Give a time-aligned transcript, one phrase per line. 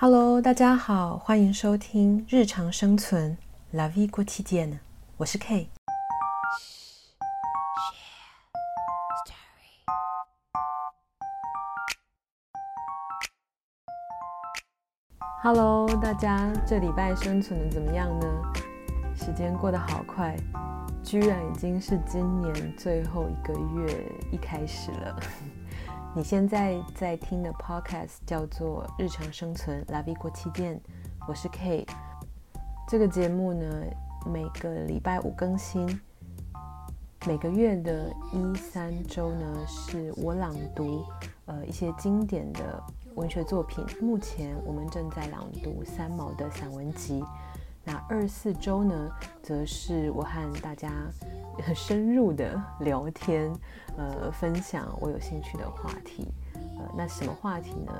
[0.00, 3.36] Hello，大家好，欢迎收听日常生存
[3.72, 4.78] La Vie Quotidienne，
[5.16, 5.70] 我是 K。
[15.42, 18.26] Hello，大家这礼拜生存的怎么样呢？
[19.16, 20.36] 时间过得好快，
[21.02, 25.20] 居然已经是今年最后一个月一开始了。
[26.18, 30.74] 你现在在听的 podcast 叫做《日常生存 La Vie Quotidienne》，
[31.28, 31.86] 我是 K。
[32.88, 33.84] 这个节目呢，
[34.26, 35.86] 每个礼拜五更新，
[37.24, 41.04] 每个月的一三周呢，是我朗读
[41.46, 42.82] 呃一些经典的
[43.14, 43.86] 文学作品。
[44.00, 47.24] 目前我们正在朗读三毛的散文集。
[47.84, 49.08] 那二四周呢，
[49.40, 50.90] 则是我和大家
[51.62, 53.52] 很深入的聊天，
[53.96, 56.28] 呃，分享我有兴趣的话题。
[56.54, 57.92] 呃，那什么话题呢？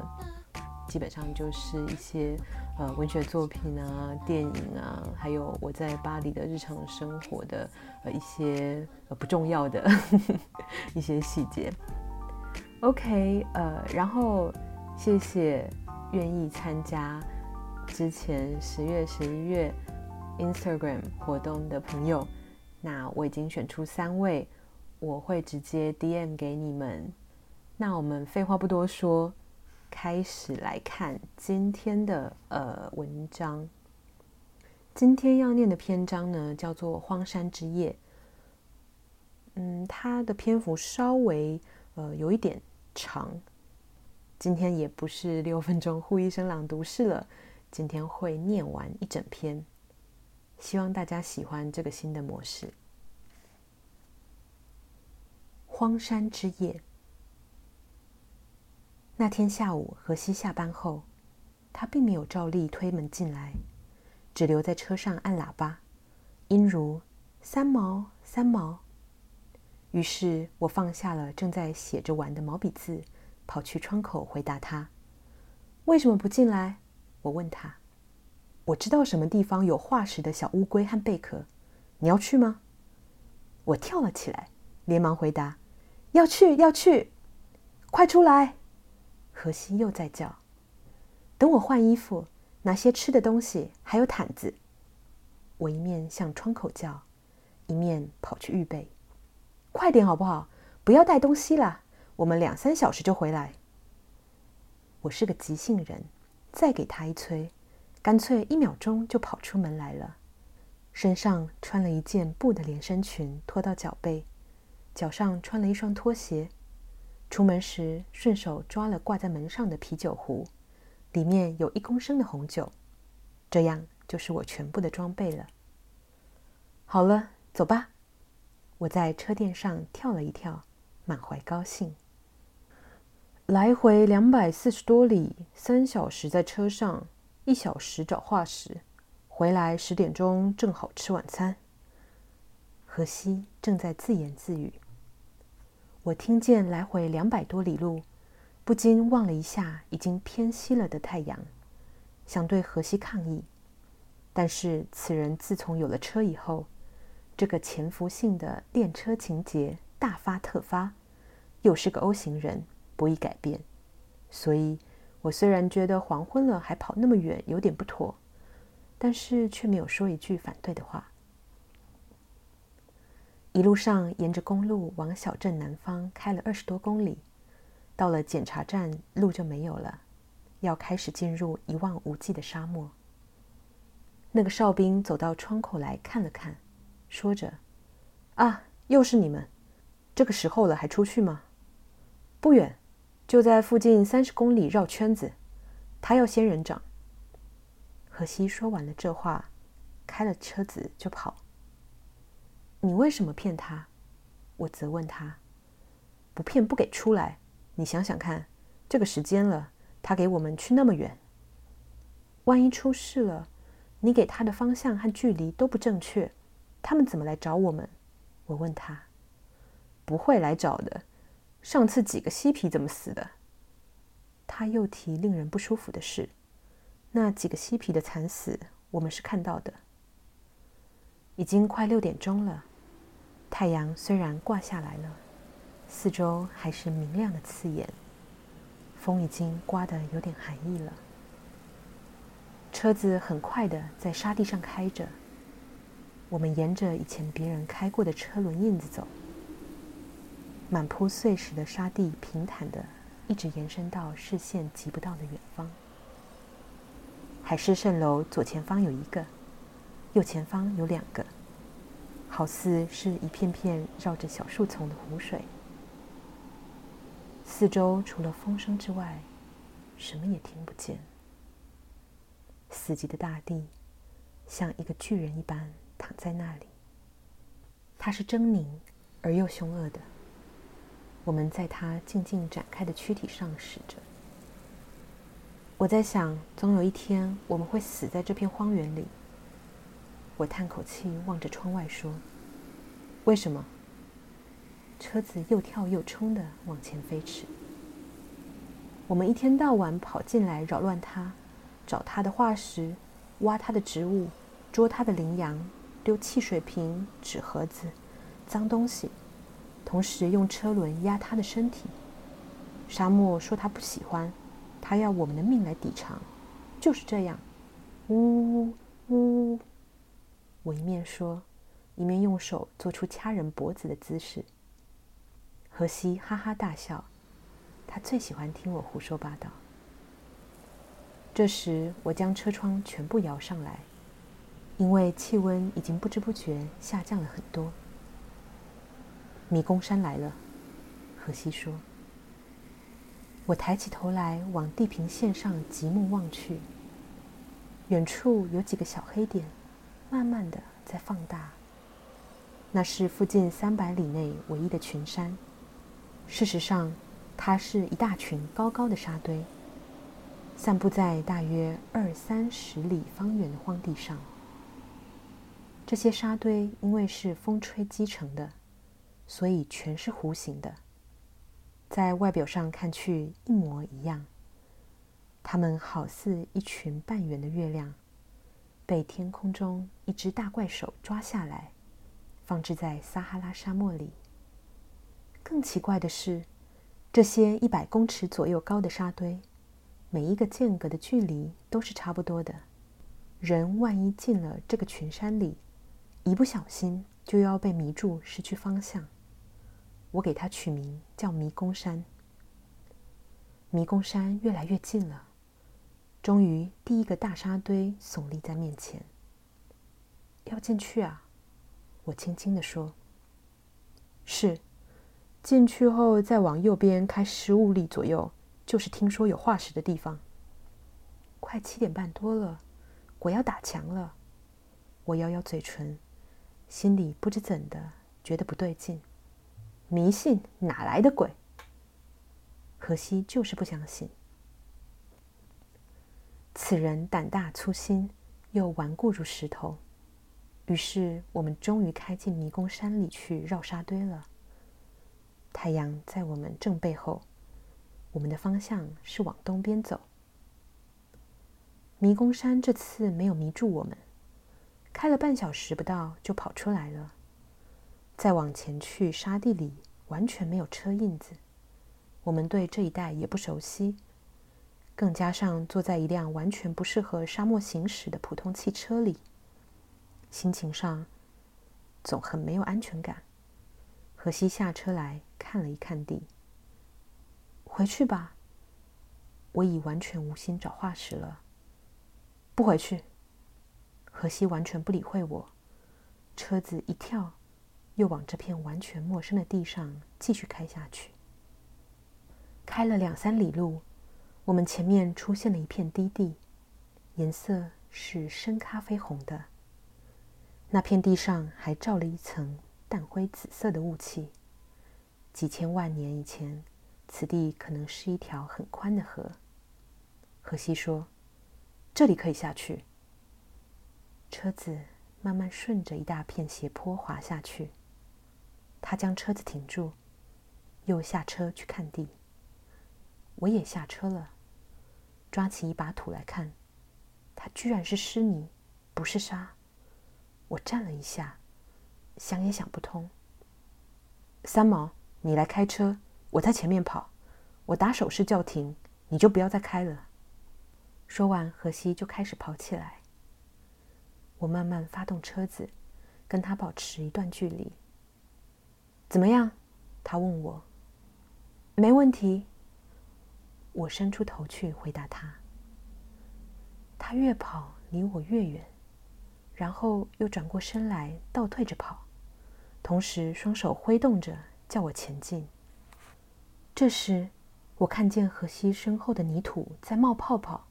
[0.89, 2.35] 基本上就是一些
[2.79, 7.69] 呃文学作品啊、电影啊，还有我在巴黎的日常生活的
[8.05, 9.87] 呃一些呃不重要的
[10.95, 11.71] 一些细节。
[12.81, 14.51] OK，呃，然后
[14.97, 15.69] 谢谢
[16.13, 17.21] 愿意参加。
[17.89, 19.73] 之前十月、十一月
[20.39, 22.27] Instagram 活动的朋友，
[22.81, 24.47] 那我已经选出三位，
[24.99, 27.13] 我会直接 DM 给你们。
[27.77, 29.33] 那我们废话不多说，
[29.91, 33.69] 开始来看今天的呃文章。
[34.95, 37.91] 今天要念的篇章呢，叫做《荒山之夜》。
[39.55, 41.61] 嗯，它的篇幅稍微
[41.95, 42.61] 呃有一点
[42.95, 43.41] 长，
[44.39, 47.27] 今天也不是六分钟护一生朗读式了。
[47.71, 49.65] 今天会念完一整篇，
[50.59, 52.73] 希望大家喜欢这个新的模式。
[55.67, 56.83] 荒山之夜。
[59.17, 61.03] 那天下午，荷西下班后，
[61.73, 63.53] 他并没有照例推门进来，
[64.35, 65.81] 只留在车上按喇叭，
[66.49, 67.01] 音如
[67.41, 68.81] 三毛三毛。
[69.93, 73.03] 于是我放下了正在写着玩的毛笔字，
[73.47, 74.91] 跑去窗口回答他
[75.87, 76.77] ：“为什么不进来？”
[77.23, 77.75] 我问他
[78.69, 81.47] ：“我知道什么地方有化石的小乌龟和贝壳，
[82.01, 82.61] 你要去吗？”
[83.65, 84.49] 我跳了起来，
[84.85, 85.57] 连忙回答
[86.13, 87.11] ：“要去，要去！
[87.91, 88.57] 快出来！”
[89.33, 90.37] 荷西又在叫
[91.39, 92.27] ：“等我换衣服，
[92.61, 94.53] 拿些吃的东西，还有毯子。”
[95.57, 97.01] 我一面向窗口叫，
[97.69, 98.91] 一面跑去预备
[99.73, 100.47] ：“快点好不好？
[100.85, 101.81] 不要带东西了，
[102.17, 103.55] 我们两三小时就回来。”
[105.01, 106.05] 我是个急性人。
[106.51, 107.51] 再给他一催，
[108.09, 110.17] 干脆一秒钟就跑出门来了。
[110.95, 114.25] 身上穿了一件布的连身裙，拖到脚背，
[114.95, 116.49] 脚上穿了一双拖鞋。
[117.29, 120.47] 出门时顺手抓了挂在门上的啤酒壶，
[121.13, 122.73] 里面有一公升的红酒。
[123.51, 125.47] 这样就是我全部的装备了。
[126.87, 127.91] 好了，走吧。
[128.79, 130.65] 我在车垫上跳了一跳，
[131.05, 131.95] 满怀高兴。
[133.45, 137.07] 来回两百四十多里，三小时在车上，
[137.49, 138.83] 一小时找化石，
[139.27, 141.57] 回来十点钟正好吃晚餐。
[142.85, 144.75] 荷西正在自言自语。
[146.03, 148.03] 我听见来回两百多里路，
[148.67, 151.41] 不禁望了一下已经偏西了的太阳，
[152.27, 153.43] 想对荷西抗议，
[154.35, 156.67] 但是此人自从有了车以后，
[157.35, 160.93] 这个潜伏性的练车情节大发特发，
[161.63, 162.63] 又是个 O 型人。
[162.95, 163.59] 不易改变，
[164.29, 164.79] 所以
[165.21, 168.15] 我虽然觉得黄昏了还跑那么远有点不妥，
[168.97, 171.11] 但是却没有说一句反对的话。
[173.53, 177.19] 一路上沿着公路往小镇南方开了二十多公里，
[177.97, 180.01] 到了检查站，路就没有了，
[180.61, 182.89] 要开始进入一望无际的沙漠。
[184.31, 186.57] 那个哨兵走到窗口来看了看，
[187.09, 187.53] 说着
[188.37, 189.49] ：“啊，又是你们，
[190.15, 191.43] 这个时候了还出去吗？
[192.41, 192.79] 不远。”
[193.29, 195.33] 就在附近三十公里绕圈子，
[196.01, 196.81] 他要仙人掌。
[198.09, 199.51] 荷西说完了这话，
[200.07, 201.37] 开了车子就跑。
[202.81, 203.87] 你为什么骗他？
[204.57, 205.37] 我责问他。
[206.33, 207.39] 不骗不给出来。
[207.75, 208.47] 你想想看，
[208.89, 211.19] 这个时间了，他给我们去那么远，
[212.45, 213.47] 万一出事了，
[214.01, 216.33] 你给他的方向和距离都不正确，
[216.81, 217.87] 他们怎么来找我们？
[218.47, 219.03] 我问他。
[220.07, 221.03] 不会来找的。
[221.69, 223.29] 上次几个嬉皮怎么死的？
[224.47, 226.27] 他又提令人不舒服的事。
[227.13, 228.59] 那几个嬉皮的惨死，
[228.91, 229.71] 我们是看到的。
[231.37, 232.65] 已经快六点钟了，
[233.51, 235.15] 太阳虽然挂下来了，
[235.87, 237.87] 四周还是明亮的刺眼。
[238.97, 240.93] 风已经刮得有点寒意了。
[242.73, 245.07] 车子很快的在沙地上开着，
[246.31, 249.07] 我们沿着以前别人开过的车轮印子走，
[250.71, 252.85] 满铺碎石的沙地平坦的，
[253.27, 255.71] 一直延伸到视线及不到的远方。
[257.43, 259.25] 海市蜃楼左前方有一个，
[260.13, 261.25] 右前方有两个，
[262.29, 265.41] 好似是一片片绕着小树丛的湖水。
[267.47, 269.19] 四周除了风声之外，
[269.97, 270.99] 什么也听不见。
[272.69, 273.67] 死寂的大地，
[274.47, 276.67] 像一个巨人一般躺在那里。
[277.97, 278.67] 他是狰狞
[279.23, 279.99] 而又凶恶的。
[281.29, 283.99] 我们在它静静展开的躯体上驶着。
[285.77, 289.05] 我在想，总有一天我们会死在这片荒原里。
[290.39, 292.11] 我叹口气，望着窗外说
[293.27, 293.63] ：“为什么？”
[294.99, 297.45] 车子又跳又冲的往前飞驰。
[299.07, 301.31] 我们一天到晚跑进来扰乱它，
[301.87, 302.95] 找它的化石，
[303.41, 304.29] 挖它的植物，
[304.73, 305.63] 捉它的羚羊，
[306.03, 307.87] 丢汽水瓶、纸盒子、
[308.47, 309.11] 脏东西，
[309.85, 311.85] 同时用车轮压他的身体。
[312.89, 314.33] 沙漠说他不喜欢。
[314.81, 316.19] 他要我们的命来抵偿，
[316.81, 317.39] 就是这样。
[318.07, 318.75] 呜呜
[319.09, 319.59] 呜！
[320.63, 321.43] 我一面说，
[321.97, 324.43] 一面用手做出掐人脖子的姿势。
[325.69, 327.05] 荷西哈哈大笑，
[327.87, 329.51] 他最喜欢听我胡说八道。
[331.35, 333.81] 这时，我将车窗全部摇上来，
[334.79, 337.71] 因为气温已经不知不觉下降了很多。
[339.51, 340.33] 迷宫山来了，
[341.19, 341.73] 荷西说。
[343.47, 346.59] 我抬起头来，往地平线上极目望去。
[347.89, 349.43] 远处有几个小黑点，
[350.11, 351.51] 慢慢的在放大。
[352.71, 355.35] 那是附近三百里内唯一的群山。
[356.27, 356.93] 事实上，
[357.35, 359.43] 它是一大群高高的沙堆，
[360.55, 364.19] 散布在大约二三十里方圆的荒地上。
[365.87, 368.51] 这些沙堆因为是风吹积成的，
[369.29, 370.75] 所以全是弧形的。
[371.89, 374.27] 在外表上看去一模一样，
[375.43, 377.95] 它们好似一群半圆的月亮，
[378.85, 381.71] 被天空中一只大怪手抓下来，
[382.45, 384.11] 放置在撒哈拉沙漠里。
[385.43, 386.45] 更奇怪的是，
[387.13, 389.41] 这些一百公尺左右高的沙堆，
[390.11, 392.55] 每一个间隔的距离都是差不多的。
[393.41, 395.57] 人万一进了这个群山里，
[396.25, 399.07] 一不小心就要被迷住，失去方向。
[400.11, 402.05] 我给它取名叫迷宫山。
[403.71, 405.29] 迷宫山越来越近了，
[406.23, 409.05] 终于第一个大沙堆耸立在面前。
[410.45, 411.23] 要进去啊！
[412.05, 412.95] 我轻轻地说
[414.25, 414.59] ：“是。”
[415.41, 418.31] 进去后再往右边开十五里左右，
[418.67, 420.19] 就是听说有化石的地方。
[421.39, 422.61] 快七点半多了，
[423.19, 424.15] 鬼要打墙了。
[425.05, 425.99] 我咬咬嘴唇，
[426.69, 427.93] 心里不知怎的
[428.25, 429.01] 觉得不对劲。
[429.89, 431.33] 迷信哪来的鬼？
[432.79, 434.09] 荷西就是不相信。
[436.55, 438.11] 此人胆大粗心，
[438.51, 439.79] 又顽固如石头。
[440.67, 444.27] 于是我们终于开进迷宫山里去绕沙堆了。
[445.53, 447.23] 太阳在我们正背后，
[448.13, 450.01] 我们的方向是往东边走。
[451.99, 453.97] 迷宫山这次没有迷住我们，
[454.93, 457.13] 开了半小时不到就跑出来了。
[458.19, 459.73] 再往前去，沙地里
[460.09, 461.37] 完全没有车印子。
[462.25, 463.97] 我们对这一带也不熟悉，
[464.97, 469.21] 更加上坐在一辆完全不适合沙漠行驶的普通汽车里，
[470.33, 471.07] 心情上
[472.03, 473.23] 总很没有安全感。
[474.17, 476.27] 荷西下车来看了一看地，
[477.63, 478.35] 回去吧。
[479.53, 481.41] 我已完全无心找化石了。
[482.57, 483.05] 不回去。
[484.11, 485.49] 荷西完全不理会我，
[486.37, 487.35] 车子一跳。
[487.99, 491.11] 又往这片完全陌生的地上继续开下去。
[492.65, 493.83] 开了两三里路，
[494.45, 496.37] 我们前面出现了一片低地，
[497.17, 499.47] 颜色是深咖啡红的。
[500.71, 502.57] 那片地上还罩了一层
[502.89, 504.31] 淡灰紫色的雾气。
[505.33, 506.63] 几千万年以前，
[507.09, 509.33] 此地可能是一条很宽的河。
[510.41, 511.09] 荷西说
[511.93, 512.85] ：“这里可以下去。”
[514.31, 514.79] 车子
[515.21, 517.71] 慢慢顺着一大片斜坡滑下去。
[518.81, 519.93] 他将车子停住，
[520.85, 522.09] 又下车去看地。
[523.37, 524.31] 我也下车了，
[525.31, 526.53] 抓起一把土来看，
[527.37, 528.49] 它居然是湿泥，
[528.95, 529.55] 不是沙。
[530.49, 531.39] 我站了一下，
[532.17, 533.09] 想也想不通。
[534.45, 535.99] 三毛，你来开车，
[536.31, 537.11] 我在前面跑。
[537.67, 538.75] 我打手势叫停，
[539.09, 540.09] 你就不要再开了。
[541.07, 543.01] 说完，荷西就开始跑起来。
[544.39, 545.69] 我慢慢发动车子，
[546.27, 547.73] 跟他保持一段距离。
[549.09, 549.51] 怎么样？
[550.05, 550.63] 他问我。
[551.75, 552.47] 没问题。
[553.73, 555.33] 我伸出头去回答他。
[556.99, 558.67] 他越跑离我越远，
[559.55, 562.05] 然后又转过身来倒退着跑，
[562.83, 564.37] 同时双手挥动着
[564.69, 565.49] 叫我前进。
[566.75, 567.29] 这时，
[567.77, 570.67] 我看见荷西身后的泥土在冒泡泡，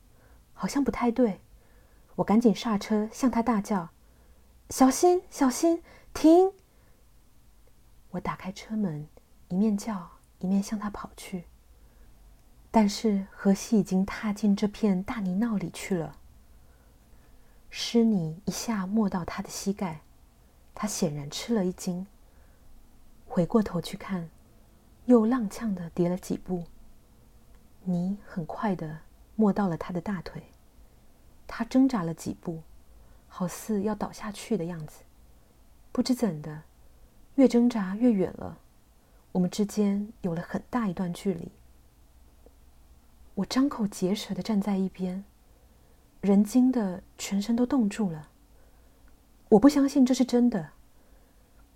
[0.53, 1.39] 好像不太对。
[2.17, 3.89] 我赶紧刹车，向他大叫
[4.70, 5.82] ：“小心，小心，
[6.13, 6.51] 停！”
[8.11, 9.07] 我打开车门，
[9.49, 11.45] 一面叫，一面向他跑去。
[12.69, 16.17] 但是荷西已经踏进这片大泥淖里去了，
[17.69, 20.01] 湿泥一下没到他的膝盖，
[20.75, 22.05] 他显然吃了一惊。
[23.27, 24.29] 回过头去看，
[25.05, 26.63] 又踉跄地跌了几步。
[27.83, 28.99] 泥很快地
[29.35, 30.43] 没到了他的大腿，
[31.47, 32.61] 他挣扎了几步，
[33.27, 35.03] 好似要倒下去的样子。
[35.91, 36.63] 不知怎的，
[37.38, 38.58] 越挣扎越远了，
[39.32, 41.51] 我们之间有了很大一段距离。
[43.36, 45.24] 我张口结舌地站在一边，
[46.22, 48.29] 人惊得全身都冻住了。
[49.50, 50.72] 我不相信这是真的，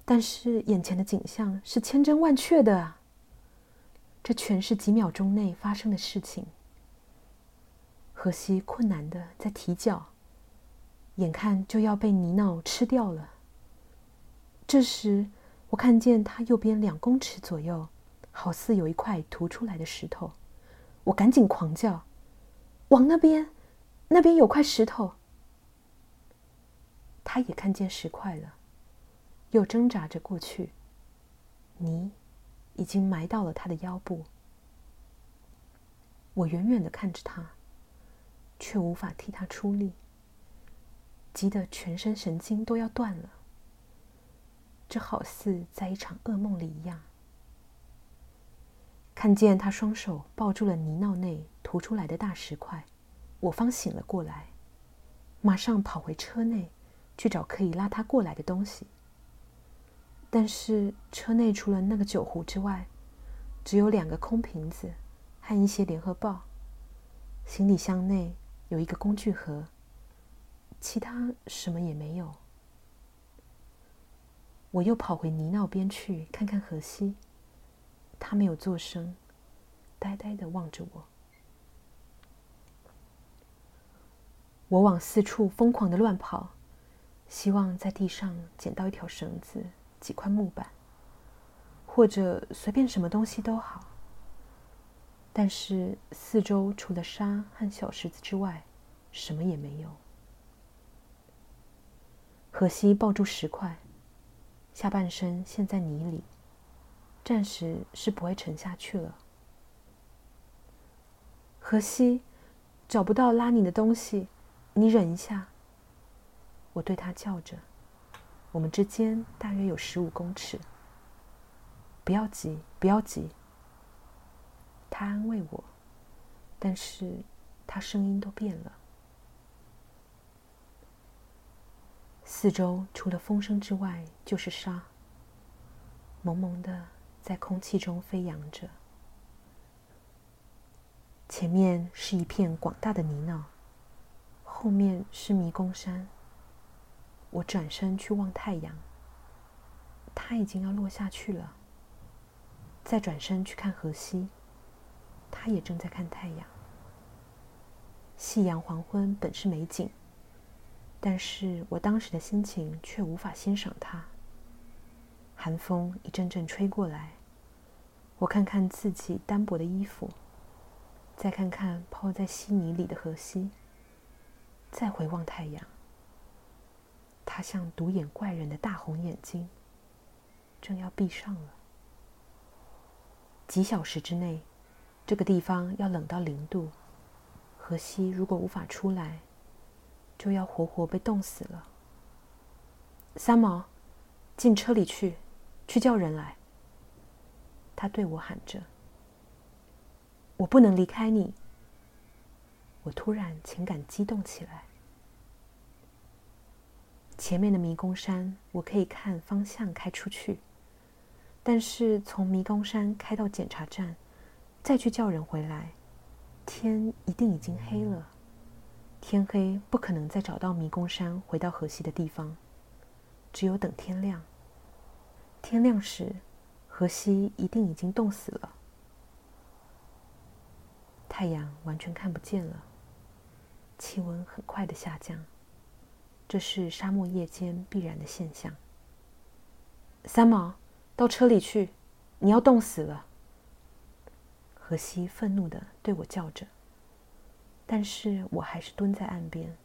[0.04, 3.00] 但是眼前的景象是千真万确的啊！
[4.24, 6.48] 这全是几秒钟内发生的事情。
[8.14, 10.08] 荷西困难的在提脚，
[11.18, 13.30] 眼看就要被泥淖吃掉了。
[14.68, 15.28] 这时，
[15.72, 17.90] 我看见他右边两公尺左右，
[18.32, 20.32] 好似有一块凸出来的石头。
[21.04, 22.04] 我赶紧狂叫
[22.90, 23.50] ：“往那边，
[24.10, 25.14] 那边有块石头！”
[27.26, 28.54] 他也看见石块了，
[29.50, 30.70] 又挣扎着过去。
[31.80, 32.12] 泥。
[32.76, 34.24] 已经埋到了他的腰部，
[36.34, 37.52] 我远远的看着他，
[38.60, 39.92] 却无法替他出力，
[41.34, 43.30] 急得全身神经都要断了。
[44.92, 47.00] 这好似在一场噩梦里一样。
[49.16, 52.84] 看见他双手抱住了泥淖内凸出来的大石块，
[53.40, 54.48] 我方醒了过来，
[55.40, 56.70] 马上跑回车内
[57.18, 58.86] 去找可以拉他过来的东西。
[60.30, 62.86] 但是车内除了那个酒壶之外，
[63.64, 64.92] 只有两个空瓶子
[65.40, 66.42] 和一些联合报。
[67.46, 68.36] 行李箱内
[68.68, 69.64] 有一个工具盒，
[70.82, 72.41] 其他什么也没有。
[74.72, 77.16] 我又跑回泥淖边去看看荷西，
[78.20, 79.16] 他没有作声，
[80.00, 81.04] 呆呆地望着我。
[84.70, 86.50] 我往四处疯狂地乱跑，
[87.28, 89.64] 希望在地上捡到一条绳子。
[90.00, 90.66] 几块木板，
[91.86, 93.86] 或者随便什么东西都好。
[95.32, 98.64] 但是四周除了沙和小石子之外，
[99.12, 99.92] 什么也没有。
[102.50, 103.78] 荷西抱住石块，
[104.74, 106.24] 下半身陷在泥里，
[107.24, 109.16] 暂时是不会沉下去了。
[111.60, 112.22] 荷西，
[112.88, 114.28] 找不到拉你的东西，
[114.74, 115.48] 你忍一下。
[116.74, 117.58] 我对他叫着。
[118.52, 120.60] 我们之间大约有十五公尺。
[122.04, 123.30] 不要急，不要急。
[124.90, 125.64] 他安慰我，
[126.58, 127.24] 但是
[127.68, 128.72] 他声音都变了。
[132.34, 134.82] 四周除了风声之外，就是沙，
[136.22, 136.86] 蒙蒙的
[137.22, 138.70] 在空气中飞扬着。
[141.28, 143.42] 前面是一片广大的泥淖，
[144.46, 146.08] 后面是迷宫山。
[147.32, 148.74] 我转身去望太阳，
[150.16, 151.52] 它已经要落下去了。
[152.82, 154.30] 再转身去看荷西，
[155.30, 156.48] 他也正在看太阳。
[158.16, 159.92] 夕阳黄昏本是美景，
[161.04, 164.06] 但是我当时的心情却无法欣赏它。
[165.36, 167.14] 寒风一阵阵吹过来，
[168.20, 170.08] 我看看自己单薄的衣服，
[171.18, 173.50] 再看看泡在稀泥里的荷西，
[174.72, 175.66] 再回望太阳。
[177.26, 179.50] 他像独眼怪人的大红眼睛，
[180.62, 181.50] 正要闭上了。
[183.48, 184.42] 几小时之内，
[185.08, 186.70] 这个地方要冷到零度。
[187.58, 189.20] 荷西如果无法出来，
[190.22, 191.68] 就要活活被冻死了。
[193.16, 193.66] 三毛，
[194.38, 195.16] 进车里去，
[195.68, 196.36] 去叫人来。
[197.76, 198.62] 他对我喊着
[200.38, 201.34] ：“我不能离开你。”
[202.86, 204.62] 我突然情感激动起来。
[207.18, 210.38] 前面的迷宫山，我可以看方向开出去，
[211.42, 213.96] 但是从迷宫山开到检查站，
[214.62, 215.72] 再去叫人回来，
[216.46, 218.08] 天一定已经黑了。
[219.02, 222.38] 天黑不可能再找到迷宫山回到河西的地方，
[223.34, 224.22] 只有等天亮。
[225.42, 226.16] 天亮时，
[226.70, 228.54] 河西一定已经冻死了，
[231.10, 232.64] 太阳完全看不见了，
[233.78, 235.18] 气温很快的下降，
[236.30, 238.56] 这是沙漠夜间必然的现象。
[240.06, 240.54] 三毛，
[240.96, 241.72] 到车里去，
[242.20, 243.06] 你要冻死了！
[244.54, 246.46] 河西愤怒的对我叫着。
[247.74, 249.56] 但是我还是蹲在岸边。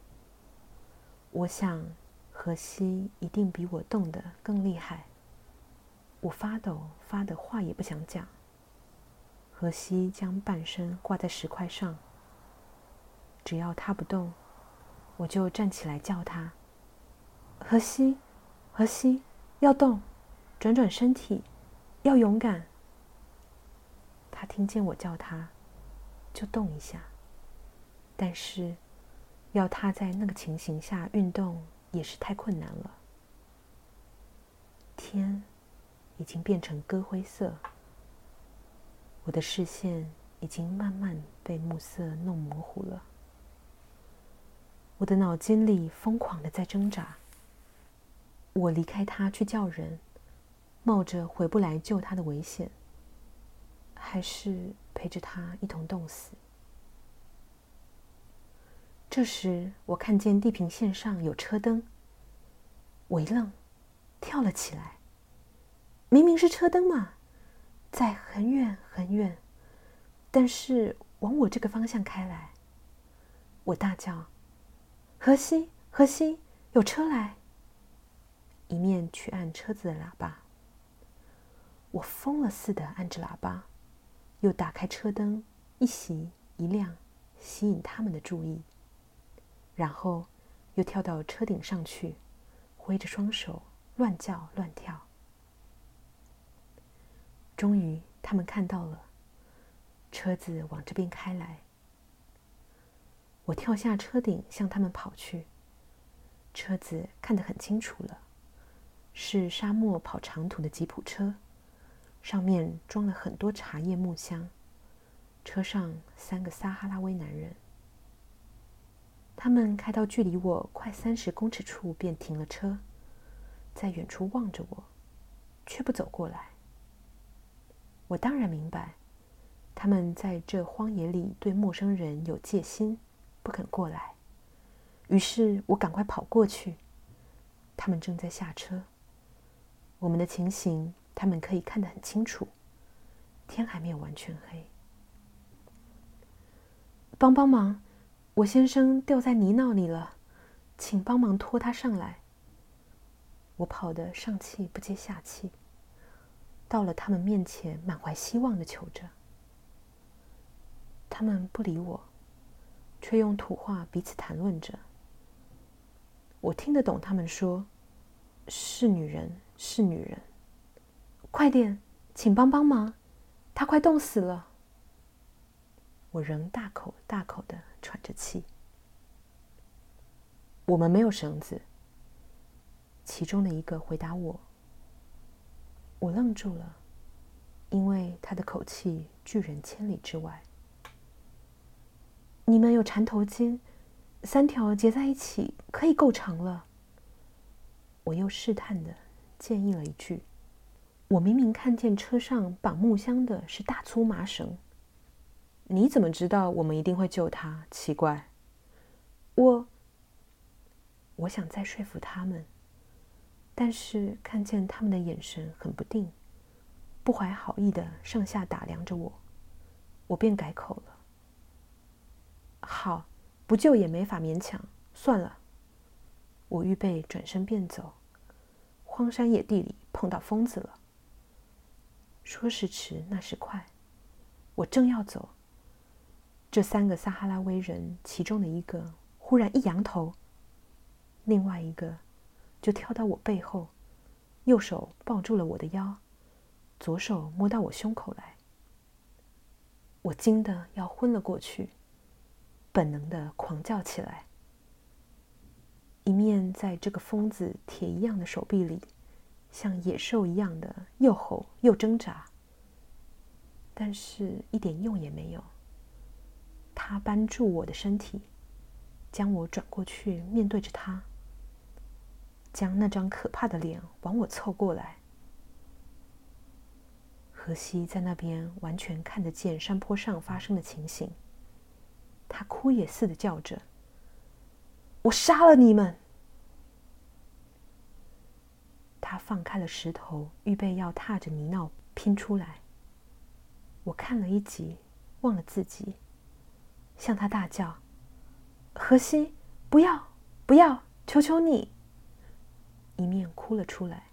[1.31, 1.83] 我想，
[2.31, 5.03] 河西一定比我冻得更厉害。
[6.21, 8.25] 我发抖，发的话也不想讲。
[9.51, 11.97] 河西将半身挂在石块上，
[13.43, 14.31] 只要他不动，
[15.17, 16.53] 我就站起来叫他
[17.59, 18.17] ：“河西，
[18.71, 19.21] 河西，
[19.59, 20.01] 要动，
[20.61, 21.43] 转转身体，
[22.03, 22.67] 要勇敢。”
[24.31, 25.49] 他听见我叫他，
[26.33, 27.01] 就动一下。
[28.19, 28.75] 但是，
[29.51, 32.91] 要他在那个情形下运动也是太困难了。
[34.95, 35.43] 天
[36.17, 37.53] 已经变成鸽灰色，
[39.23, 43.03] 我的视线已经慢慢被暮色弄模糊了。
[44.97, 47.15] 我的脑筋里疯狂的在挣扎：
[48.53, 49.99] 我离开他去叫人，
[50.81, 52.67] 冒着回不来救他的危险，
[53.93, 56.31] 还是陪着他一同冻死？
[59.09, 61.81] 这时，我看见地平线上有车灯。
[63.07, 63.51] 我一愣，
[64.19, 64.97] 跳了起来。
[66.09, 67.13] 明明是车灯嘛，
[67.91, 69.37] 在很远很远，
[70.29, 72.51] 但是往我这个方向开来。
[73.63, 74.25] 我大叫
[75.17, 76.39] ：“河西，河西，
[76.73, 77.35] 有车来！”
[78.67, 80.39] 一面去按车子的喇叭。
[81.91, 83.63] 我疯了似的按着喇叭，
[84.41, 85.43] 又打开车灯，
[85.79, 86.95] 一熄一亮，
[87.39, 88.61] 吸引他们的注意。
[89.77, 90.25] 然后，
[90.73, 92.15] 又跳到车顶上去，
[92.77, 93.61] 挥着双手，
[93.95, 94.99] 乱叫乱跳。
[97.55, 99.03] 终于，他们看到了，
[100.11, 101.59] 车子往这边开来。
[103.45, 105.45] 我跳下车顶，向他们跑去。
[106.55, 108.17] 车子看得很清楚了，
[109.13, 111.35] 是沙漠跑长途的吉普车，
[112.23, 114.49] 上面装了很多茶叶木箱，
[115.45, 117.55] 车上三个撒哈拉威男人。
[119.39, 122.79] 他们开到距离我快三十公尺处，便停了车，
[123.75, 124.83] 在远处望着我，
[125.67, 126.49] 却不走过来。
[128.07, 128.95] 我当然明白，
[129.75, 132.97] 他们在这荒野里对陌生人有戒心，
[133.43, 134.13] 不肯过来。
[135.07, 136.75] 于是我赶快跑过去，
[137.77, 138.81] 他们正在下车。
[139.99, 142.47] 我们的情形，他们可以看得很清楚。
[143.47, 144.65] 天还没有完全黑。
[147.19, 147.81] 帮帮忙！
[148.37, 150.11] 我先生掉在泥淖里了，
[150.77, 152.19] 请帮忙拖他上来。
[153.55, 155.49] 我跑得上气不接下气，
[156.67, 159.09] 到了他们面前，满怀希望地求着。
[161.09, 161.99] 他们不理我，
[163.01, 164.77] 却用土话彼此谈论着。
[166.39, 167.65] 我听得懂他们说
[168.47, 170.21] ：“是女人，是女人，
[171.31, 171.81] 快点，
[172.13, 172.93] 请帮帮忙，
[173.55, 174.46] 她快冻死了。”
[176.11, 178.43] 我仍大口大口的喘着气。
[180.65, 181.61] 我们没有绳子。
[183.03, 184.39] 其中的一个回答我。
[185.99, 186.75] 我愣住了，
[187.69, 190.43] 因为他的口气拒人千里之外。
[192.45, 193.59] 你们有缠头巾，
[194.23, 196.65] 三条结在一起可以够长了。
[198.03, 198.93] 我又试探的
[199.39, 200.23] 建议了一句。
[201.07, 204.57] 我明明看见车上绑木箱的是大粗麻绳。
[205.69, 207.65] 你怎么知道我们一定会救他？
[207.69, 208.29] 奇怪，
[209.35, 209.67] 我
[211.17, 212.45] 我想再说服他们，
[213.53, 216.09] 但是看见他们的眼神很不定，
[217.03, 219.11] 不怀好意的上下打量着我，
[220.07, 220.97] 我便改口了。
[222.61, 223.05] 好，
[223.45, 225.37] 不救也没法勉强，算了。
[226.47, 227.93] 我预备转身便走，
[228.85, 230.79] 荒山野地里碰到疯子了。
[232.23, 233.65] 说时迟，那时快，
[234.55, 235.27] 我正要走。
[236.49, 240.13] 这三个撒哈拉威人，其中的一个忽然一扬头，
[241.25, 241.97] 另外一个
[242.61, 243.67] 就跳到我背后，
[244.45, 245.97] 右手抱住了我的腰，
[246.79, 248.35] 左手摸到我胸口来。
[250.01, 251.69] 我惊得要昏了过去，
[252.71, 254.25] 本能的狂叫起来，
[256.05, 258.81] 一面在这个疯子铁一样的手臂里，
[259.51, 262.25] 像野兽一样的又吼又挣扎，
[263.73, 265.43] 但是一点用也没有。
[266.79, 268.21] 他扳住我的身体，
[269.11, 271.01] 将我转过去，面对着他，
[272.53, 274.97] 将那张可怕的脸往我凑过来。
[277.33, 281.09] 荷西在那边完全看得见山坡上发生的情形，
[282.29, 283.59] 他哭也似的叫着
[285.01, 285.97] ：“我杀了你们！”
[289.01, 292.59] 他放开了石头，预备要踏着泥淖拼出来。
[293.83, 294.77] 我看了一集，
[295.21, 295.95] 忘了自己，
[296.97, 297.77] 向他大叫
[298.73, 299.33] ：“荷西，
[299.69, 300.07] 不要，
[300.45, 301.71] 不要，求求你！”
[302.97, 304.07] 一面哭了出来。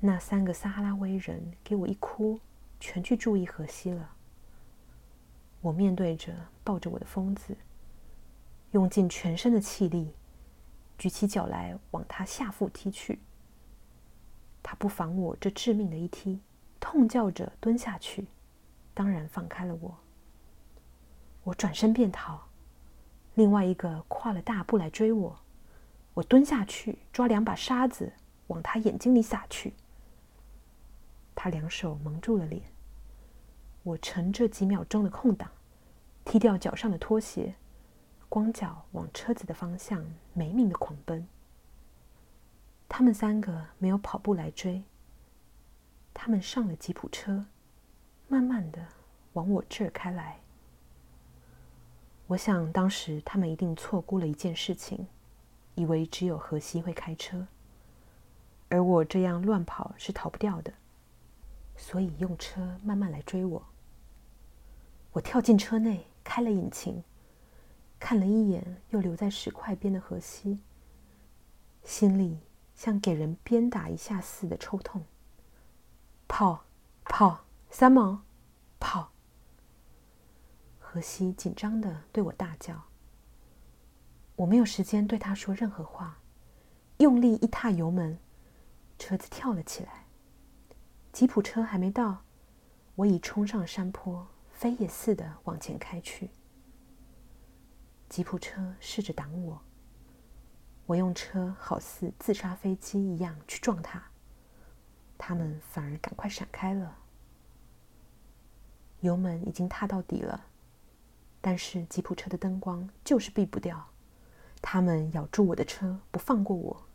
[0.00, 2.38] 那三个撒哈拉威人给我一哭，
[2.78, 4.10] 全去注意荷西了。
[5.60, 7.56] 我面对着抱着我的疯子，
[8.72, 10.14] 用尽全身的气力，
[10.98, 13.18] 举起脚来往他下腹踢去。
[14.62, 16.40] 他不防我这致命的一踢，
[16.78, 18.26] 痛叫着蹲下去，
[18.92, 19.98] 当然放开了我。
[21.44, 22.40] 我转身便逃，
[23.34, 25.38] 另外一个跨了大步来追我。
[26.14, 28.12] 我蹲下去抓两把沙子
[28.46, 29.74] 往他眼睛里撒去。
[31.34, 32.62] 他两手蒙住了脸，
[33.82, 35.50] 我趁这几秒钟的空档，
[36.24, 37.54] 踢掉脚上的拖鞋，
[38.28, 40.02] 光脚往车子的方向
[40.32, 41.26] 没命的狂奔。
[42.88, 44.84] 他们三个没有跑步来追，
[46.14, 47.44] 他们上了吉普车，
[48.28, 48.86] 慢慢的
[49.32, 50.38] 往我这儿开来。
[52.28, 55.06] 我想当时他们一定错估了一件事情，
[55.74, 57.46] 以为只有荷西会开车，
[58.68, 60.72] 而我这样乱跑是逃不掉的。
[61.76, 63.66] 所以用车慢慢来追我。
[65.12, 67.02] 我跳进车内，开了引擎，
[67.98, 70.60] 看了一眼又留在石块边的荷西，
[71.82, 72.38] 心里
[72.74, 75.04] 像给人鞭打一下似的抽痛。
[76.26, 76.64] 跑，
[77.04, 78.22] 跑，三毛，
[78.78, 79.10] 跑！
[80.94, 82.80] 荷西紧张的对我大叫。
[84.36, 86.20] 我没有时间对他说任何话，
[86.98, 88.16] 用力一踏油门，
[88.96, 90.06] 车子跳了起来。
[91.12, 92.22] 吉普车还没到，
[92.94, 96.30] 我已冲上山坡，飞也似的往前开去。
[98.08, 99.60] 吉普车试着挡我，
[100.86, 104.00] 我用车好似自杀飞机一样去撞它，
[105.18, 106.96] 他们反而赶快闪开了。
[109.00, 110.46] 油门已经踏到底了，
[111.46, 113.86] 但是吉普车的灯光就是避不掉，
[114.62, 116.86] 他们咬住我的车不放过我，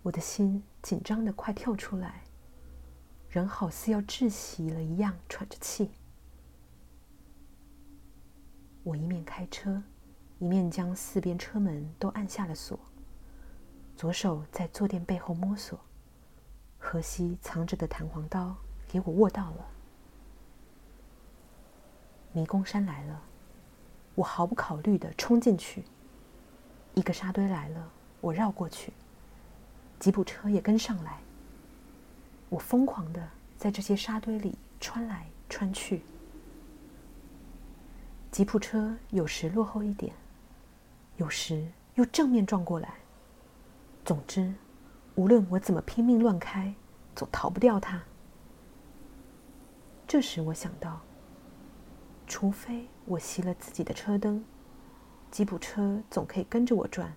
[0.00, 2.22] 我的心紧张的快跳出来。
[3.28, 5.90] 人好似要窒息了一样，喘着气。
[8.82, 9.82] 我一面开车，
[10.38, 12.80] 一面将四边车门都按下了锁，
[13.94, 15.78] 左手在坐垫背后摸索。
[16.78, 18.56] 荷西藏着的弹簧刀
[18.88, 19.66] 给我握到了。
[22.32, 23.22] 迷宫山来了，
[24.20, 25.82] 我毫不考虑的冲进去。
[26.92, 28.92] 一个沙堆来了，我绕过去。
[29.98, 31.18] 吉普车也跟上来。
[32.50, 36.02] 我疯狂的在这些沙堆里穿来穿去，
[38.30, 40.12] 吉普车有时落后一点，
[41.16, 42.96] 有时又正面撞过来。
[44.04, 44.52] 总之，
[45.14, 46.74] 无论我怎么拼命乱开，
[47.16, 48.02] 总逃不掉它。
[50.06, 51.00] 这时我想到，
[52.30, 54.44] 除非我熄了自己的车灯，
[55.32, 57.12] 吉普车总可以跟着我转。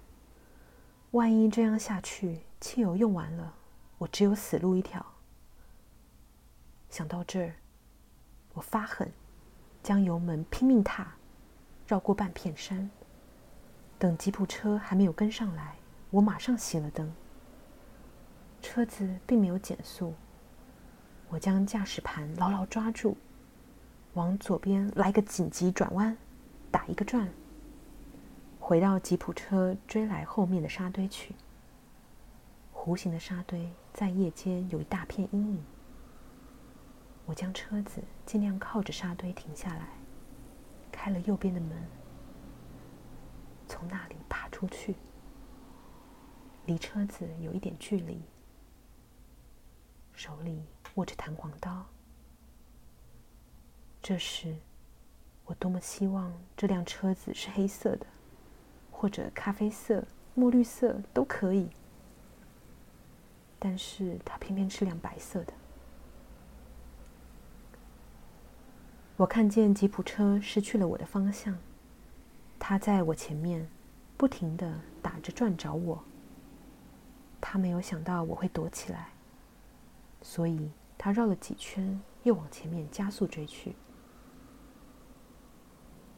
[1.12, 3.54] 万一这样下去，汽油用完了，
[4.00, 5.06] 我只有死路一条。
[6.90, 7.54] 想到这儿，
[8.54, 9.14] 我发狠，
[9.84, 11.14] 将油门拼命踏，
[11.86, 12.90] 绕过半片山。
[14.00, 15.76] 等吉普车还没有跟上来，
[16.10, 17.14] 我马上熄了灯。
[18.64, 20.16] 车子并没有减速，
[21.30, 23.16] 我将驾驶盘牢牢抓住，
[24.14, 26.16] 往左边来个紧急转弯，
[26.70, 27.28] 打一个转，
[28.60, 31.34] 回到吉普车追来后面的沙堆去。
[32.74, 35.64] 弧形的沙堆在夜间有一大片阴影。
[37.26, 39.88] 我将车子尽量靠着沙堆停下来，
[40.92, 41.72] 开了右边的门，
[43.68, 44.96] 从那里爬出去，
[46.66, 48.22] 离车子有一点距离，
[50.14, 50.62] 手里
[50.96, 51.86] 握着弹簧刀。
[54.04, 54.54] 这时，
[55.46, 58.06] 我多么希望这辆车子是黑色的，
[58.92, 60.04] 或者咖啡色、
[60.36, 61.70] 墨绿色都可以，
[63.58, 65.54] 但是它偏偏是辆白色的。
[69.16, 71.58] 我看见吉普车失去了我的方向，
[72.60, 73.66] 他在我前面
[74.18, 76.04] 不停地打着转找我。
[77.40, 79.12] 他没有想到我会躲起来，
[80.22, 83.74] 所以他绕了几圈，又往前面加速追去。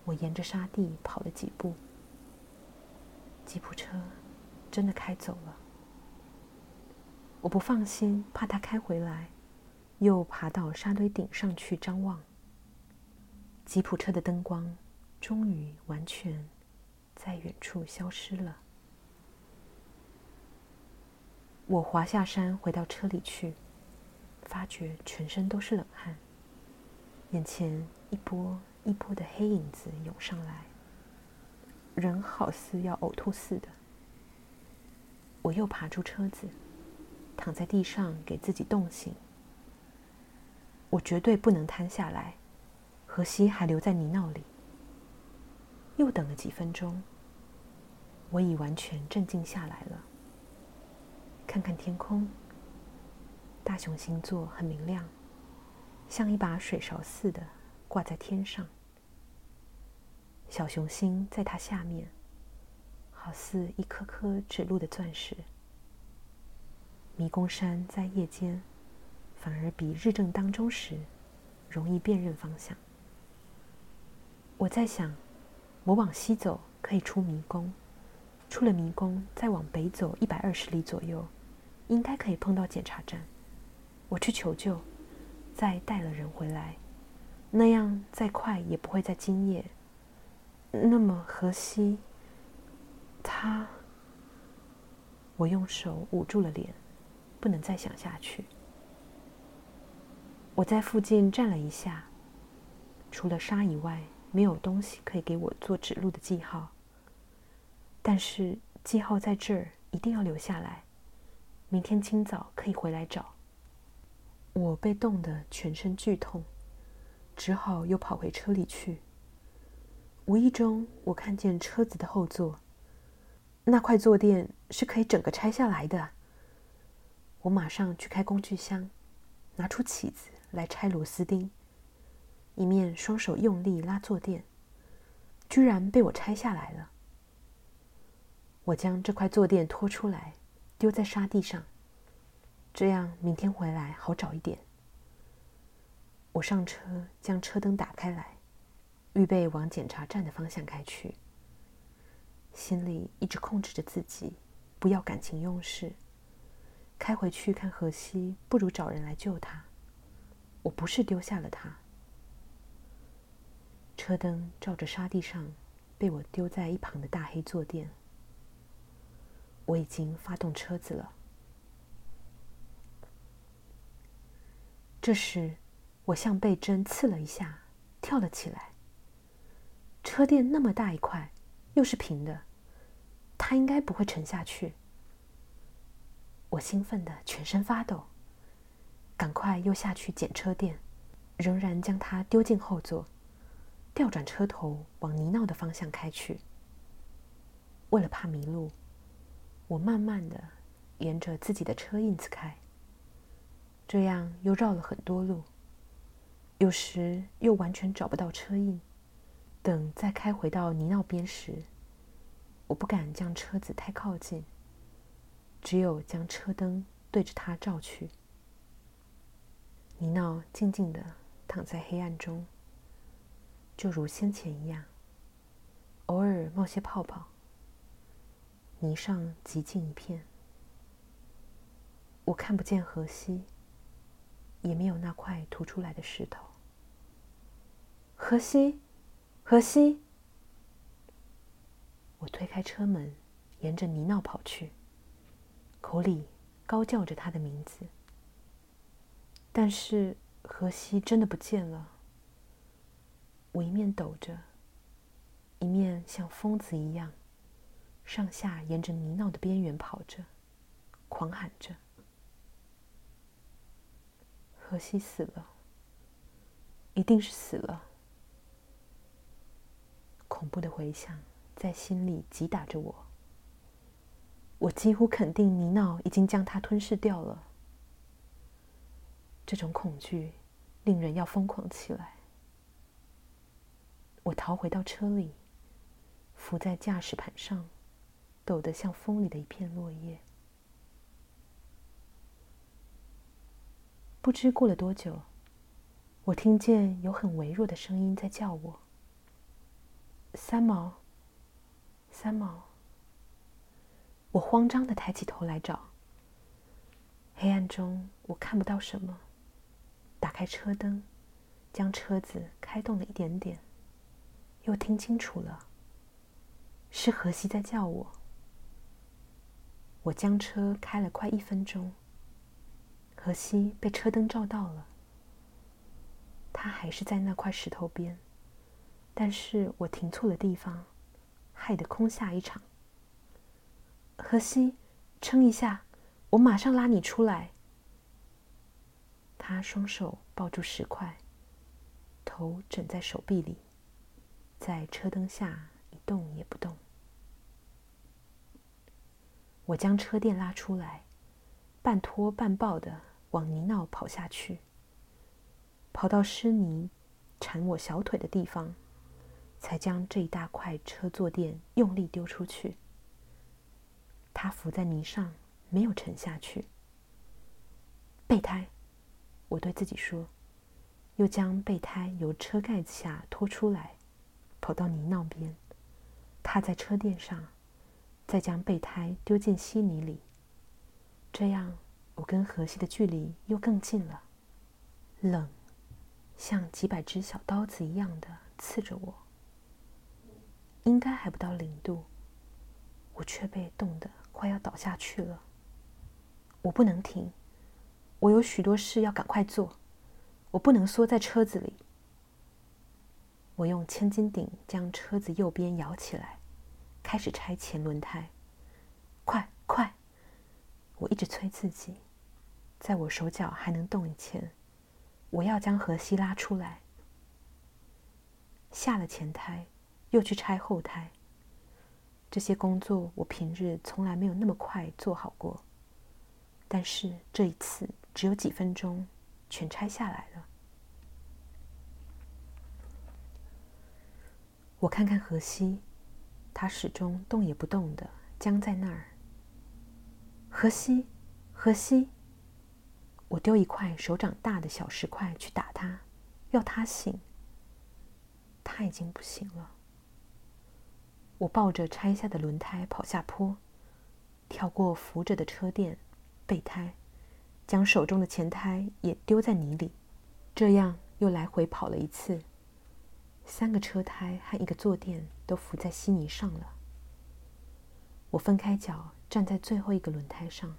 [0.06, 1.74] 我沿着沙地跑了几步，
[3.46, 4.00] 吉普车
[4.72, 5.56] 真的开走了。
[7.42, 9.30] 我不放心，怕它开回来，
[10.00, 12.22] 又爬到沙堆顶上去张望。
[13.66, 14.78] 吉普车的灯光
[15.20, 16.48] 终于完全
[17.16, 18.58] 在远处消失了。
[21.66, 23.56] 我滑下山，回到车里去，
[24.44, 26.16] 发觉全身都是冷汗，
[27.32, 30.64] 眼前一波一波的黑影子涌上来，
[31.96, 33.68] 人好似要呕吐似的。
[35.42, 36.48] 我又爬出车子，
[37.36, 39.14] 躺在地上给自己冻醒。
[40.92, 42.36] 我绝对不能瘫下来，
[43.08, 44.44] 荷西还留在泥淖里。
[45.98, 47.02] 又等了几分钟，
[48.30, 50.00] 我已完全镇静下来了。
[51.48, 52.28] 看看天空，
[53.64, 55.04] 大熊星座很明亮，
[56.08, 57.42] 像一把水勺似的
[57.88, 58.64] 挂在天上。
[60.50, 62.08] 小熊星在它下面，
[63.12, 65.36] 好似一颗颗指路的钻石。
[67.18, 68.62] 迷宫山在夜间，
[69.36, 70.98] 反而比日正当中时
[71.70, 72.76] 容易辨认方向。
[74.58, 75.14] 我在想，
[75.84, 77.74] 我往西走可以出迷宫，
[78.50, 81.26] 出了迷宫再往北走一百二十里左右。
[81.88, 83.22] 应该可以碰到检查站，
[84.10, 84.82] 我去求救，
[85.54, 86.76] 再带了人回来，
[87.52, 89.64] 那样再快也不会在今夜。
[90.84, 91.98] 那么荷西，
[93.24, 93.68] 他，
[95.38, 96.74] 我用手捂住了脸，
[97.40, 98.46] 不能再想下去。
[100.54, 102.06] 我在附近站了一下，
[103.10, 106.70] 除了沙以外，没有东西可以给我做指路的记号。
[108.02, 110.84] 但是记号在这儿，一定要留下来。
[111.70, 113.34] 明天清早可以回来找。
[114.54, 116.44] 我被冻得全身剧痛，
[117.36, 119.00] 只好又跑回车里去。
[120.26, 122.60] 无意中，我看见车子的后座，
[123.64, 126.10] 那块坐垫是可以整个拆下来的。
[127.42, 128.90] 我马上去开工具箱，
[129.56, 131.52] 拿出起子来拆螺丝钉，
[132.56, 134.44] 一面双手用力拉坐垫，
[135.48, 136.90] 居然被我拆下来了。
[138.64, 140.34] 我将这块坐垫拖出来。
[140.78, 141.64] 丢在沙地上，
[142.74, 144.60] 这样明天回来好找一点。
[146.34, 146.82] 我上车，
[147.22, 148.35] 将车灯打开来，
[149.16, 151.16] 预备往检查站的方向开去。
[152.54, 154.34] 心里一直控制着自己，
[154.80, 155.94] 不要感情用事。
[156.98, 159.66] 开回去看荷西，不如找人来救他。
[160.62, 161.76] 我不是丢下了他。
[163.98, 165.52] 车灯照着沙地上
[165.98, 167.90] 被我丢在一旁的大黑坐垫。
[169.66, 171.12] 我已经发动车子了。
[175.02, 175.56] 这时，
[176.06, 177.60] 我像被针刺了一下，
[178.02, 178.75] 跳了起来。
[180.06, 181.30] 车垫那么大一块，
[181.74, 182.40] 又是平的，
[183.38, 184.76] 它应该不会沉下去。
[186.50, 188.06] 我兴奋得全身发抖，
[189.18, 190.80] 赶快又下去捡车垫，
[191.36, 193.06] 仍然将它丢进后座，
[193.94, 196.40] 调转车头往泥淖的方向开去。
[197.90, 198.72] 为了怕迷路。
[199.68, 200.40] 我慢慢的
[201.00, 202.56] 沿着自己的车印子开，
[203.88, 205.42] 这样又绕了很多路，
[206.60, 208.80] 有时又完全找不到车印。
[209.66, 211.64] 等再开回到泥淖边时，
[212.68, 214.46] 我不敢将车子太靠近，
[215.60, 218.12] 只有将车灯对着它照去。
[219.98, 221.04] 泥淖静静的
[221.48, 222.46] 躺在黑暗中，
[223.76, 224.86] 就如先前一样，
[226.06, 227.26] 偶尔冒些泡泡。
[228.78, 230.24] 泥上寂静一片，
[232.26, 233.46] 我看不见荷西，
[234.62, 236.46] 也没有那块凸出来的石头。
[238.16, 238.80] 荷西，
[239.48, 240.02] 荷西！
[242.18, 243.14] 我推开车门，
[243.60, 244.72] 沿着泥淖跑去，
[245.80, 246.26] 口里
[246.66, 247.86] 高叫着他的名字。
[249.52, 251.92] 但是荷西真的不见了。
[253.52, 254.36] 我一面抖着，
[255.60, 257.14] 一面像疯子一样。
[258.04, 260.26] 上下沿着泥淖的边缘跑着，
[261.08, 261.76] 狂喊着
[264.58, 265.48] ：“荷西死了，
[266.96, 267.84] 一定是死了！”
[270.36, 271.18] 恐怖的回响
[271.56, 272.94] 在心里击打着我。
[274.60, 277.42] 我几乎肯定泥淖已经将它吞噬掉了。
[279.46, 280.34] 这种恐惧
[280.84, 282.16] 令人要疯狂起来。
[284.24, 285.32] 我逃回到车里，
[286.36, 287.70] 伏在驾驶盘上。
[288.44, 290.20] 抖得像风里的一片落叶。
[294.22, 295.20] 不知过了多久，
[296.26, 298.80] 我听见有很微弱的声音在叫我
[300.36, 300.94] ：“三毛，
[302.12, 302.66] 三毛。
[304.32, 305.92] 我慌张的抬起头来找，
[307.36, 309.18] 黑暗中我看不到什么。
[310.20, 311.02] 打开车灯，
[311.72, 313.60] 将车子开动了一点点，
[314.64, 315.68] 又听清楚了，
[316.92, 318.12] 是荷西在叫我。
[320.04, 321.94] 我将车开了快一分钟，
[323.16, 324.86] 荷西被车灯照到了，
[326.52, 328.20] 他还是在那块石头边。
[329.18, 330.86] 但是我停错了地方，
[331.54, 332.62] 害得空下一场。
[334.18, 334.76] 荷西，
[335.22, 335.86] 撑一下，
[336.32, 337.52] 我马上拉你出来。
[339.38, 341.18] 他双手抱住石块，
[342.26, 343.58] 头枕在手臂里，
[344.60, 346.76] 在车灯下一动也不动。
[349.66, 351.06] 我将车垫拉出来，
[351.82, 353.00] 半拖半抱的
[353.32, 354.60] 往泥淖跑下去，
[355.94, 356.90] 跑到湿泥
[357.40, 358.76] 缠我小腿的地方。
[359.66, 362.76] 才将这一大块车坐垫用力丢出去。
[364.32, 365.34] 它浮在泥上，
[365.72, 366.66] 没有沉下去。
[368.28, 368.68] 备胎，
[369.48, 370.30] 我对自己说，
[371.16, 373.96] 又将备胎由车盖子下拖出来，
[374.62, 375.56] 跑到泥淖边，
[376.44, 377.44] 踏在车垫上，
[378.28, 380.20] 再将备胎丢进稀泥里。
[381.34, 381.76] 这样，
[382.14, 384.22] 我跟荷西的距离又更近了。
[385.22, 385.50] 冷，
[386.38, 388.28] 像几百只小刀子一样的
[388.60, 389.25] 刺着我。
[390.86, 392.06] 应该还不到零度，
[393.14, 395.42] 我却被冻得快要倒下去了。
[396.62, 397.34] 我不能停，
[398.20, 399.78] 我有许多事要赶快做，
[400.52, 401.74] 我不能缩在车子里。
[403.56, 406.40] 我用千斤顶将车子右边摇起来，
[407.02, 408.30] 开始拆前轮胎。
[409.24, 409.96] 快快！
[410.98, 411.98] 我一直催自己，
[412.80, 414.52] 在我手脚还能动以前，
[415.32, 416.82] 我要将荷西拉出来。
[418.72, 419.66] 下了前胎。
[420.12, 421.12] 又去拆后胎，
[422.32, 425.64] 这些工作我平日从来没有那么快做好过，
[426.68, 429.08] 但是这一次只有几分钟，
[429.50, 430.46] 全拆下来了。
[434.80, 435.82] 我看看荷西，
[436.54, 439.06] 他始终动也不动的僵在那儿。
[440.50, 441.08] 荷西，
[441.52, 442.10] 荷西，
[443.28, 446.02] 我丢一块手掌大的小石块去打他，
[446.52, 447.20] 要他醒。
[448.64, 449.75] 他已经不行了。
[451.38, 453.58] 我抱着拆下的轮胎跑下坡，
[454.48, 455.98] 跳过扶着的车垫、
[456.46, 456.94] 备胎，
[457.68, 459.92] 将手中的前胎也丢在泥里，
[460.56, 462.42] 这样又来回跑了一次。
[463.44, 466.74] 三个车胎和一个坐垫都浮在稀泥上了。
[468.32, 470.76] 我分开脚站在最后一个轮胎上，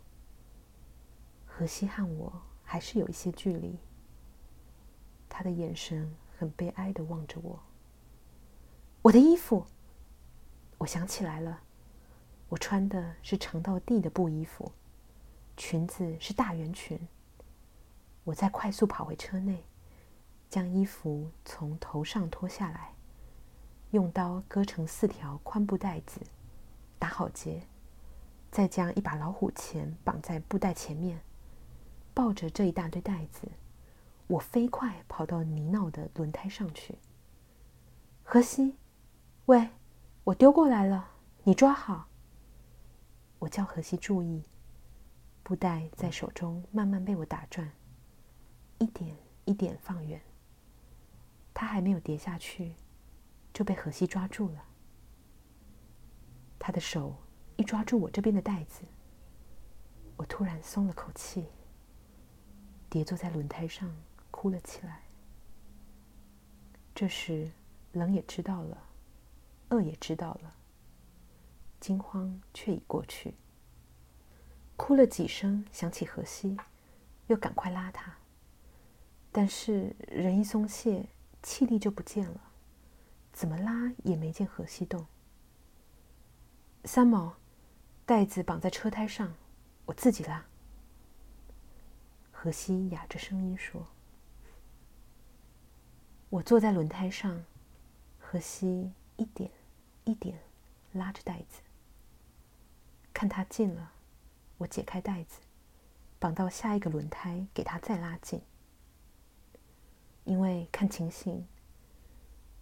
[1.45, 2.33] 荷西和我
[2.65, 3.79] 还是有一些距离。
[5.29, 7.61] 他的眼神很悲哀地望着我。
[9.03, 9.67] 我的衣服。
[10.79, 11.61] 我想起来了，
[12.49, 14.71] 我穿的是长到地的布衣服，
[15.57, 16.99] 裙子是大圆裙。
[18.25, 19.65] 我再快速跑回车内，
[20.51, 22.93] 将衣服从头上脱下来，
[23.93, 26.21] 用刀割成四条宽布带子，
[26.99, 27.63] 打好结，
[28.51, 31.21] 再将一把老虎钳绑在布带前面，
[32.13, 33.49] 抱着这一大堆袋子，
[34.27, 36.99] 我飞快跑到泥淖的轮胎上去。
[38.23, 38.77] 荷西，
[39.47, 39.71] 喂！
[40.27, 41.09] 我丢过来了，
[41.45, 42.09] 你抓好。
[43.39, 44.43] 我叫荷西注意，
[45.45, 47.71] 布袋在手中慢慢被我打转，
[48.79, 50.21] 一点一点放远。
[51.55, 52.75] 他还没有跌下去，
[53.55, 54.65] 就被荷西抓住了。
[56.59, 57.15] 他的手
[57.55, 58.83] 一抓住我这边的袋子，
[60.17, 61.47] 我突然松了口气，
[62.91, 63.89] 跌坐在轮胎上
[64.33, 65.03] 哭了起来。
[66.93, 67.49] 这时，
[67.93, 68.83] 冷也知道了。
[69.69, 70.55] 饿也知道了，
[71.81, 73.35] 惊慌却已过去。
[74.77, 76.57] 哭了几声，想起荷西，
[77.27, 78.17] 又赶快拉他。
[79.33, 81.09] 但是人一松懈，
[81.43, 82.41] 气力就不见了，
[83.33, 85.05] 怎么拉也没见荷西动。
[86.85, 87.37] 三毛，
[88.05, 89.35] 带子绑在车胎上，
[89.87, 90.45] 我自己拉。
[92.31, 93.89] 荷西哑着声音说
[96.31, 97.45] ：“我坐在轮胎上，
[98.21, 99.51] 荷西。”一点
[100.07, 100.39] 一点
[100.93, 101.61] 拉着带子，
[103.13, 103.91] 看他近了，
[104.59, 105.41] 我解开带子，
[106.21, 108.41] 绑到下一个轮胎，给他再拉近。
[110.23, 111.49] 因为看情形，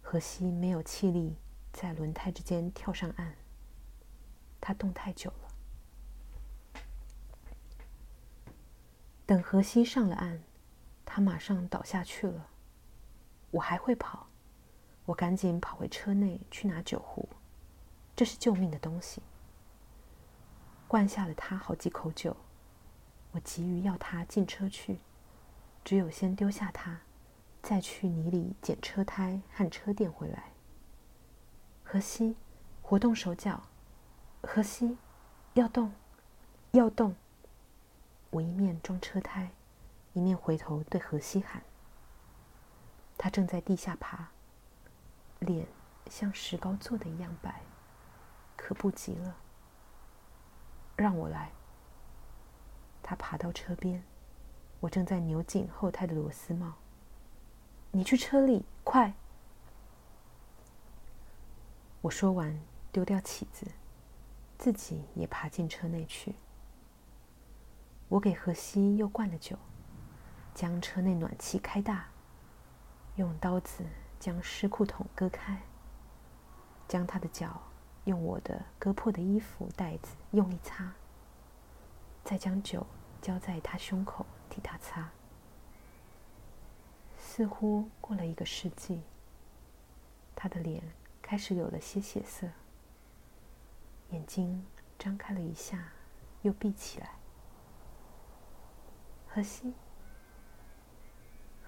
[0.01, 1.35] 荷西没有气力
[1.71, 3.35] 在轮胎之间跳上岸，
[4.59, 6.81] 他动太久了。
[9.27, 10.41] 等荷西上了岸，
[11.05, 12.49] 他马上倒下去了。
[13.51, 14.24] 我还会跑。
[15.05, 17.29] 我赶紧跑回车内去拿酒壶，
[18.15, 19.21] 这是救命的东西。
[20.87, 22.35] 灌下了他好几口酒，
[23.31, 24.99] 我急于要他进车去，
[25.83, 27.01] 只有先丢下他，
[27.61, 30.51] 再去泥里捡车胎和车垫回来。
[31.83, 32.35] 荷西，
[32.81, 33.63] 活动手脚，
[34.41, 34.97] 荷西，
[35.53, 35.93] 要动，
[36.71, 37.15] 要动。
[38.31, 39.51] 我一面装车胎，
[40.13, 41.61] 一面回头对荷西喊。
[43.17, 44.29] 他正在地下爬，
[45.45, 45.65] 脸
[46.09, 47.61] 像石膏做的一样白，
[48.57, 49.37] 可不急了。
[50.97, 51.51] 让我来。
[53.01, 54.03] 他爬到车边，
[54.79, 56.73] 我正在扭紧后胎的螺丝帽。
[57.91, 59.13] 你去车里，快！
[62.01, 62.59] 我说完，
[62.91, 63.65] 丢掉起子，
[64.57, 66.35] 自己也爬进车内去。
[68.09, 69.57] 我给荷西又灌了酒，
[70.53, 72.07] 将车内暖气开大，
[73.15, 73.83] 用刀子
[74.25, 75.61] 将湿裤筒割开，
[76.87, 77.61] 将他的脚
[78.05, 80.91] 用我的割破的衣服带子用力擦，
[82.23, 82.87] 再将酒
[83.21, 85.11] 浇在他胸口替他擦。
[87.19, 89.03] 似乎过了一个世纪，
[90.35, 90.81] 他的脸
[91.21, 92.47] 开始有了些血色，
[94.09, 94.65] 眼睛
[94.97, 95.91] 张开了一下，
[96.41, 97.11] 又闭起来。
[99.27, 99.75] 荷西，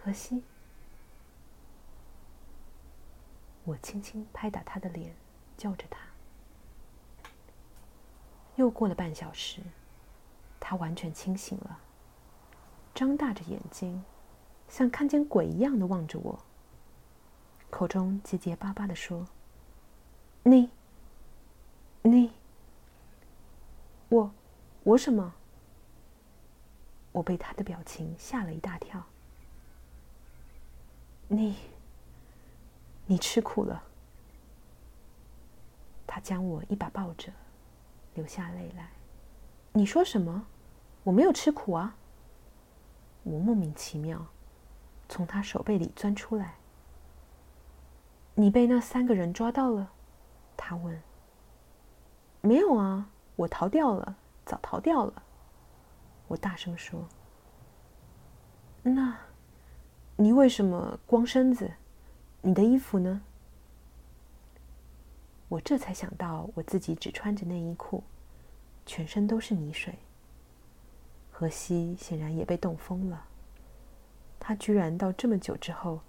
[0.04, 0.44] 荷西，
[3.68, 5.14] 我轻轻拍打他的脸，
[5.58, 6.00] 叫着他。
[8.56, 9.62] 又过了半小时，
[10.58, 11.78] 他完全清醒了，
[12.96, 14.06] 张大着眼睛，
[14.70, 16.40] 像看见鬼一样的望着我，
[17.70, 19.28] 口中结结巴巴的说
[20.44, 20.70] ：“你，
[22.04, 22.32] 你，
[24.08, 24.32] 我，
[24.84, 25.34] 我什么？”
[27.12, 29.04] 我被他的表情吓了一大跳。
[31.28, 31.58] 你，
[33.08, 33.84] 你吃苦了。
[36.06, 37.32] 他将我一把抱着，
[38.14, 38.92] 流下泪来。
[39.74, 40.46] 你说什么？
[41.04, 41.96] 我没有吃苦啊。
[43.24, 44.26] 我莫名其妙，
[45.10, 46.56] 从他手背里钻出来。
[48.36, 49.92] 你被那三个人抓到了？
[50.56, 51.02] 他问。
[52.42, 55.24] 没有啊，我逃掉了，早逃掉了。
[56.28, 57.08] 我大声说
[58.84, 59.18] ：“那，
[60.16, 61.72] 你为什么光身子？
[62.42, 63.22] 你的衣服呢？”
[65.50, 68.04] 我这才想到，我自己只穿着内衣裤，
[68.86, 69.98] 全身都是泥水。
[71.32, 73.26] 荷西显然也被冻疯了，
[74.40, 76.02] 他居然到这么久之后，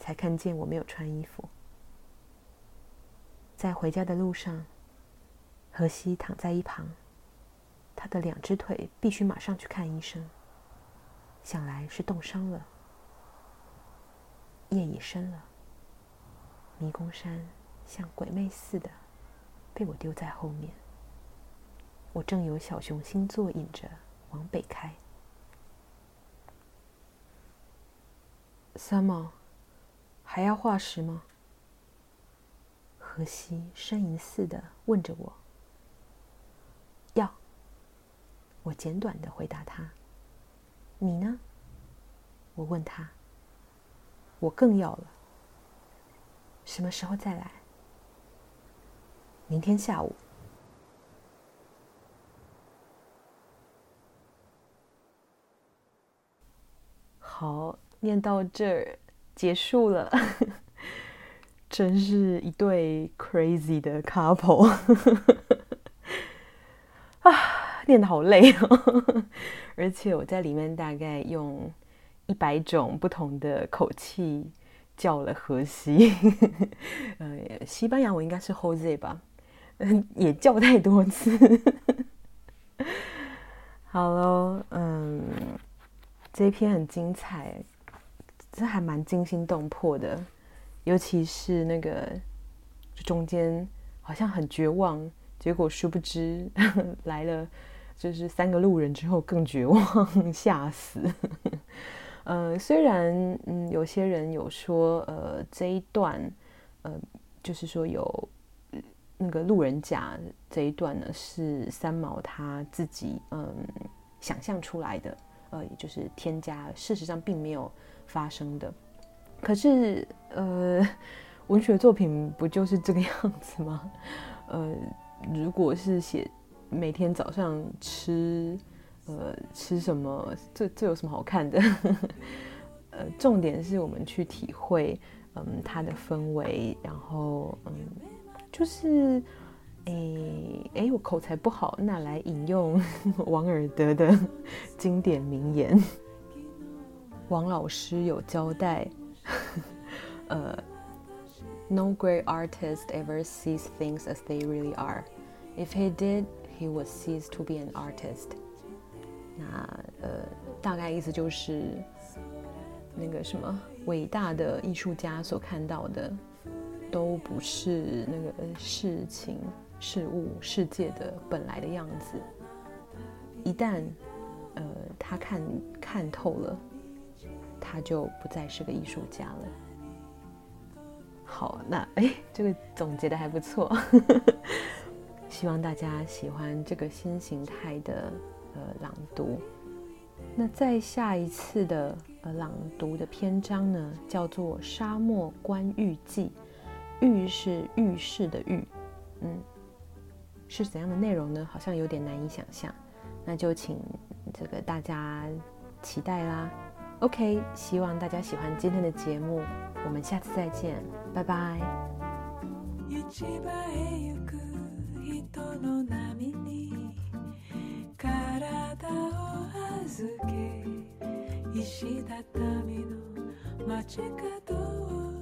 [0.00, 1.48] 才看见我没有穿衣服。
[3.56, 4.64] 在回家的路上，
[5.70, 6.88] 荷西躺在一旁。
[7.94, 10.28] 他的两只腿必须马上去看医生，
[11.44, 12.66] 想来是冻伤了。
[14.70, 15.44] 夜已深了，
[16.78, 17.46] 迷宫山
[17.86, 18.90] 像鬼魅似的
[19.72, 20.72] 被我丢在后面。
[22.12, 23.88] 我正由小熊星座引着
[24.30, 24.94] 往北开。
[28.76, 29.32] 三毛，
[30.24, 31.22] 还要化石吗？
[32.98, 35.32] 荷西呻吟似的问着我。
[37.14, 37.30] 要
[38.62, 39.90] 我简短的回答他
[40.98, 41.38] ：“你呢？”
[42.56, 43.10] 我问他
[44.40, 45.06] ：“我更要了。
[46.64, 47.50] 什么时候再来？”
[49.48, 50.14] 明天下午。
[57.18, 58.98] 好，念到这儿
[59.34, 60.10] 结束了，
[61.68, 64.68] 真是一对 crazy 的 couple
[67.20, 67.32] 啊！
[67.86, 69.24] 念的好累哦，
[69.74, 71.72] 而且我在里面大概用
[72.26, 74.52] 一百种不同的口气
[75.02, 76.14] 叫了荷西，
[77.18, 79.20] 呃，西班牙文应该是 Jose 吧，
[79.78, 81.36] 嗯， 也叫太多次。
[83.82, 85.24] 好喽，嗯，
[86.32, 87.60] 这一篇很精彩，
[88.52, 90.24] 这还蛮惊心动魄的，
[90.84, 92.08] 尤其是那个
[93.04, 93.66] 中间
[94.02, 96.48] 好像很绝望，结果殊不知
[97.02, 97.44] 来了。
[97.98, 101.00] 就是三个路人之后更绝望，吓死。
[102.24, 106.30] 呃，虽然嗯，有些人有说，呃，这一段，
[106.82, 106.92] 呃，
[107.42, 108.28] 就是说有
[109.18, 110.18] 那个路人甲
[110.48, 113.54] 这一段呢，是三毛他自己嗯
[114.20, 115.16] 想象出来的，
[115.50, 117.70] 呃，也就是添加，事实上并没有
[118.06, 118.72] 发生的。
[119.40, 120.86] 可是，呃，
[121.48, 123.90] 文学作品不就是这个样子吗？
[124.48, 124.74] 呃，
[125.32, 126.30] 如果是写。
[126.74, 128.58] 每天早上吃，
[129.06, 130.34] 呃，吃什么？
[130.54, 131.60] 这这有什么好看的？
[132.90, 135.00] 呃，重点是我们去体会，
[135.34, 137.72] 嗯，它的氛围，然后嗯，
[138.52, 139.22] 就是，
[139.86, 142.80] 诶诶，我口才不好，那来引用
[143.26, 144.16] 王尔德的
[144.78, 145.82] 经典名言。
[147.28, 148.86] 王老师有交代，
[150.28, 150.56] 呃
[151.68, 155.02] ，No great artist ever sees things as they really are.
[155.56, 156.26] If he did,
[156.60, 158.36] he would cease to be an artist.
[159.36, 160.08] 那呃，
[160.60, 161.62] 大概意思就是，
[162.94, 166.12] 那个什么伟大的艺术家所看到的，
[166.90, 169.38] 都不是那个事情、
[169.80, 172.18] 事物、世界的本来的样子。
[173.42, 173.82] 一旦
[174.54, 174.62] 呃
[174.98, 175.42] 他看
[175.80, 176.58] 看透了，
[177.58, 179.48] 他就不再是个艺术家了。
[181.24, 183.74] 好，那哎，这个总结的还不错，
[185.30, 188.12] 希望大家喜欢这个新形态的。
[188.54, 189.38] 呃，朗读。
[190.36, 196.30] 那在下一次的呃朗读的篇章呢，叫做《沙漠观玉记》，
[197.06, 198.64] 玉是浴室的浴，
[199.20, 199.38] 嗯，
[200.48, 201.48] 是怎样的内容呢？
[201.50, 202.72] 好像有点难以想象。
[203.24, 203.78] 那就请
[204.32, 205.24] 这个大家
[205.82, 206.50] 期待啦。
[207.00, 209.40] OK，希望大家喜欢今天的节目，
[209.84, 210.80] 我们下次再见，
[211.12, 211.60] 拜拜。
[218.42, 218.98] 体を
[219.84, 220.32] 預け
[221.58, 222.86] 石畳の
[223.68, 225.12] 街角を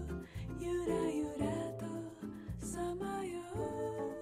[0.59, 1.47] ゆらゆら
[1.79, 1.85] と
[2.65, 4.20] さまよう。